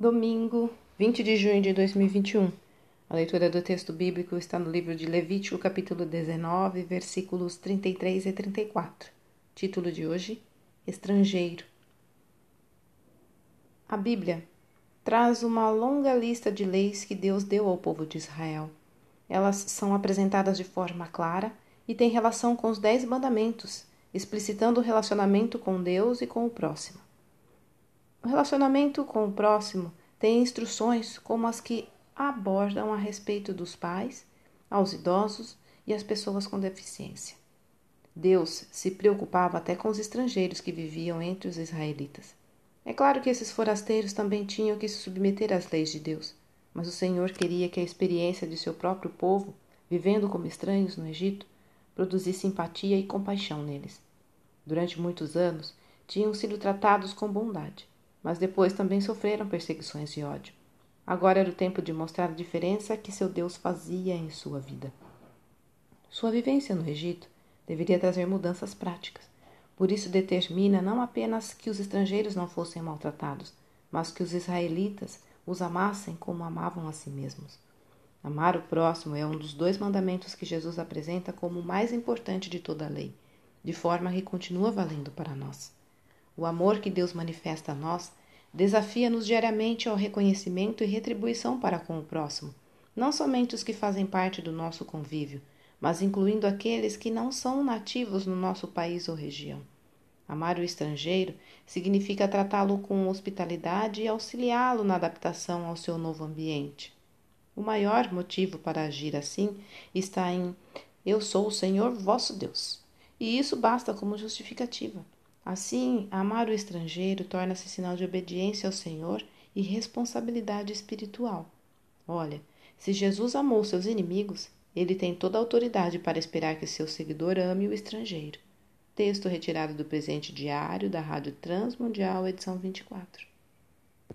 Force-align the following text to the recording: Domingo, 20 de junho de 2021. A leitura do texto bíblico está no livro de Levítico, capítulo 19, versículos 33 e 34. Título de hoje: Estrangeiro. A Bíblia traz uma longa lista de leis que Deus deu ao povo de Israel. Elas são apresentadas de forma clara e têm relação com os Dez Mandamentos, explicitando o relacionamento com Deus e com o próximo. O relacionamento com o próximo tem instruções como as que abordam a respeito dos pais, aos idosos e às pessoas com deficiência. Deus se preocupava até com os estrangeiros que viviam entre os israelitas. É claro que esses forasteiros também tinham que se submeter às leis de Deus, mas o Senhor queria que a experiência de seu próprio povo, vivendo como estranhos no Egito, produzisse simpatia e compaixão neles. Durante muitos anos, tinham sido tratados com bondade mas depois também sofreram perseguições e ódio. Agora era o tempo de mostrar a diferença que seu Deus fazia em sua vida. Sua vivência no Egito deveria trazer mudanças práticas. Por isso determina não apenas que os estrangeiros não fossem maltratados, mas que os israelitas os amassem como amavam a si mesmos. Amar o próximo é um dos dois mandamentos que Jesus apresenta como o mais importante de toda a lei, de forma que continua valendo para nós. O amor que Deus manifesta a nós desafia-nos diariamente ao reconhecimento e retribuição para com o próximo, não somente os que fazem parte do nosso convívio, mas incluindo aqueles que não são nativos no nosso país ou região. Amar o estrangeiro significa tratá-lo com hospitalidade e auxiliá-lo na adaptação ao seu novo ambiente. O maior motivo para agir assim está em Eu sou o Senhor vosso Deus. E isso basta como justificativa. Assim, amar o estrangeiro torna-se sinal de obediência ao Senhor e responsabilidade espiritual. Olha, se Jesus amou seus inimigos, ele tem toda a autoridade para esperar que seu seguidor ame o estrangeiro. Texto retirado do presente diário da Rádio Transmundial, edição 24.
Domingo, 0.00 0.70
20 0.96 1.24
de 1.24 1.36
junho 1.36 1.60
de 1.60 1.72
2021. 1.72 2.52
A 3.10 3.16
leitura 3.16 3.50
do 3.50 3.60
texto 3.60 3.92
bíblico 3.92 4.36
está 4.36 4.56
no 4.56 4.70
livro 4.70 4.94
de 4.94 5.06
Levítico, 5.06 5.58
capítulo 5.58 6.06
19, 6.06 6.84
versículos 6.84 7.56
33 7.56 8.26
e 8.26 8.32
34. 8.32 9.10
Título 9.56 9.90
de 9.90 10.06
hoje: 10.06 10.40
Estrangeiro. 10.86 11.64
A 13.88 13.96
Bíblia 13.96 14.44
traz 15.02 15.42
uma 15.42 15.68
longa 15.68 16.14
lista 16.14 16.52
de 16.52 16.64
leis 16.64 17.04
que 17.04 17.16
Deus 17.16 17.42
deu 17.42 17.66
ao 17.66 17.76
povo 17.76 18.06
de 18.06 18.18
Israel. 18.18 18.70
Elas 19.28 19.56
são 19.56 19.92
apresentadas 19.92 20.56
de 20.56 20.62
forma 20.62 21.08
clara 21.08 21.52
e 21.88 21.92
têm 21.92 22.08
relação 22.08 22.54
com 22.54 22.70
os 22.70 22.78
Dez 22.78 23.04
Mandamentos, 23.04 23.84
explicitando 24.14 24.78
o 24.78 24.84
relacionamento 24.84 25.58
com 25.58 25.82
Deus 25.82 26.22
e 26.22 26.26
com 26.28 26.46
o 26.46 26.50
próximo. 26.50 27.07
O 28.28 28.30
relacionamento 28.30 29.06
com 29.06 29.24
o 29.24 29.32
próximo 29.32 29.90
tem 30.18 30.42
instruções 30.42 31.16
como 31.16 31.46
as 31.46 31.62
que 31.62 31.88
abordam 32.14 32.92
a 32.92 32.96
respeito 32.98 33.54
dos 33.54 33.74
pais, 33.74 34.26
aos 34.70 34.92
idosos 34.92 35.56
e 35.86 35.94
às 35.94 36.02
pessoas 36.02 36.46
com 36.46 36.60
deficiência. 36.60 37.38
Deus 38.14 38.66
se 38.70 38.90
preocupava 38.90 39.56
até 39.56 39.74
com 39.74 39.88
os 39.88 39.98
estrangeiros 39.98 40.60
que 40.60 40.70
viviam 40.70 41.22
entre 41.22 41.48
os 41.48 41.56
israelitas. 41.56 42.34
É 42.84 42.92
claro 42.92 43.22
que 43.22 43.30
esses 43.30 43.50
forasteiros 43.50 44.12
também 44.12 44.44
tinham 44.44 44.76
que 44.76 44.88
se 44.88 44.98
submeter 44.98 45.50
às 45.50 45.70
leis 45.70 45.90
de 45.90 45.98
Deus, 45.98 46.34
mas 46.74 46.86
o 46.86 46.92
Senhor 46.92 47.30
queria 47.30 47.70
que 47.70 47.80
a 47.80 47.82
experiência 47.82 48.46
de 48.46 48.58
seu 48.58 48.74
próprio 48.74 49.10
povo, 49.10 49.54
vivendo 49.88 50.28
como 50.28 50.44
estranhos 50.44 50.98
no 50.98 51.08
Egito, 51.08 51.46
produzisse 51.94 52.40
simpatia 52.40 52.98
e 52.98 53.06
compaixão 53.06 53.62
neles. 53.62 53.98
Durante 54.66 55.00
muitos 55.00 55.34
anos, 55.34 55.74
tinham 56.06 56.34
sido 56.34 56.58
tratados 56.58 57.14
com 57.14 57.26
bondade 57.26 57.88
mas 58.22 58.38
depois 58.38 58.72
também 58.72 59.00
sofreram 59.00 59.48
perseguições 59.48 60.16
e 60.16 60.22
ódio. 60.22 60.54
Agora 61.06 61.40
era 61.40 61.50
o 61.50 61.54
tempo 61.54 61.80
de 61.80 61.92
mostrar 61.92 62.26
a 62.26 62.34
diferença 62.34 62.96
que 62.96 63.10
seu 63.10 63.28
Deus 63.28 63.56
fazia 63.56 64.14
em 64.14 64.30
sua 64.30 64.60
vida. 64.60 64.92
Sua 66.10 66.30
vivência 66.30 66.74
no 66.74 66.88
Egito 66.88 67.28
deveria 67.66 67.98
trazer 67.98 68.26
mudanças 68.26 68.74
práticas. 68.74 69.24
Por 69.76 69.90
isso 69.92 70.08
determina 70.08 70.82
não 70.82 71.00
apenas 71.00 71.54
que 71.54 71.70
os 71.70 71.78
estrangeiros 71.78 72.34
não 72.34 72.48
fossem 72.48 72.82
maltratados, 72.82 73.52
mas 73.90 74.10
que 74.10 74.22
os 74.22 74.32
israelitas 74.32 75.20
os 75.46 75.62
amassem 75.62 76.14
como 76.16 76.44
amavam 76.44 76.88
a 76.88 76.92
si 76.92 77.08
mesmos. 77.08 77.58
Amar 78.22 78.56
o 78.56 78.62
próximo 78.62 79.14
é 79.14 79.24
um 79.24 79.38
dos 79.38 79.54
dois 79.54 79.78
mandamentos 79.78 80.34
que 80.34 80.44
Jesus 80.44 80.78
apresenta 80.78 81.32
como 81.32 81.60
o 81.60 81.64
mais 81.64 81.92
importante 81.92 82.50
de 82.50 82.58
toda 82.58 82.84
a 82.84 82.90
lei, 82.90 83.14
de 83.62 83.72
forma 83.72 84.12
que 84.12 84.20
continua 84.20 84.70
valendo 84.70 85.10
para 85.10 85.34
nós. 85.34 85.72
O 86.38 86.46
amor 86.46 86.78
que 86.78 86.88
Deus 86.88 87.12
manifesta 87.12 87.72
a 87.72 87.74
nós 87.74 88.12
desafia-nos 88.54 89.26
diariamente 89.26 89.88
ao 89.88 89.96
reconhecimento 89.96 90.84
e 90.84 90.86
retribuição 90.86 91.58
para 91.58 91.80
com 91.80 91.98
o 91.98 92.04
próximo, 92.04 92.54
não 92.94 93.10
somente 93.10 93.56
os 93.56 93.64
que 93.64 93.72
fazem 93.72 94.06
parte 94.06 94.40
do 94.40 94.52
nosso 94.52 94.84
convívio, 94.84 95.42
mas 95.80 96.00
incluindo 96.00 96.46
aqueles 96.46 96.96
que 96.96 97.10
não 97.10 97.32
são 97.32 97.64
nativos 97.64 98.24
no 98.24 98.36
nosso 98.36 98.68
país 98.68 99.08
ou 99.08 99.16
região. 99.16 99.60
Amar 100.28 100.60
o 100.60 100.62
estrangeiro 100.62 101.34
significa 101.66 102.28
tratá-lo 102.28 102.78
com 102.78 103.08
hospitalidade 103.08 104.02
e 104.02 104.06
auxiliá-lo 104.06 104.84
na 104.84 104.94
adaptação 104.94 105.66
ao 105.66 105.74
seu 105.74 105.98
novo 105.98 106.22
ambiente. 106.22 106.96
O 107.56 107.62
maior 107.62 108.12
motivo 108.12 108.58
para 108.58 108.84
agir 108.84 109.16
assim 109.16 109.56
está 109.92 110.32
em 110.32 110.54
Eu 111.04 111.20
sou 111.20 111.48
o 111.48 111.52
Senhor 111.52 111.90
vosso 111.94 112.32
Deus. 112.32 112.78
E 113.18 113.36
isso 113.36 113.56
basta 113.56 113.92
como 113.92 114.16
justificativa. 114.16 115.04
Assim, 115.44 116.08
amar 116.10 116.48
o 116.48 116.52
estrangeiro 116.52 117.24
torna-se 117.24 117.68
sinal 117.68 117.96
de 117.96 118.04
obediência 118.04 118.66
ao 118.68 118.72
Senhor 118.72 119.24
e 119.54 119.62
responsabilidade 119.62 120.72
espiritual. 120.72 121.50
Olha, 122.06 122.40
se 122.76 122.92
Jesus 122.92 123.34
amou 123.34 123.64
seus 123.64 123.86
inimigos, 123.86 124.50
ele 124.74 124.94
tem 124.94 125.14
toda 125.14 125.38
a 125.38 125.40
autoridade 125.40 125.98
para 125.98 126.18
esperar 126.18 126.56
que 126.56 126.66
seu 126.66 126.86
seguidor 126.86 127.38
ame 127.38 127.66
o 127.66 127.72
estrangeiro. 127.72 128.38
Texto 128.94 129.28
retirado 129.28 129.74
do 129.74 129.84
presente 129.84 130.32
diário 130.32 130.90
da 130.90 131.00
Rádio 131.00 131.32
Transmundial, 131.32 132.26
edição 132.28 132.58
24. 132.58 133.26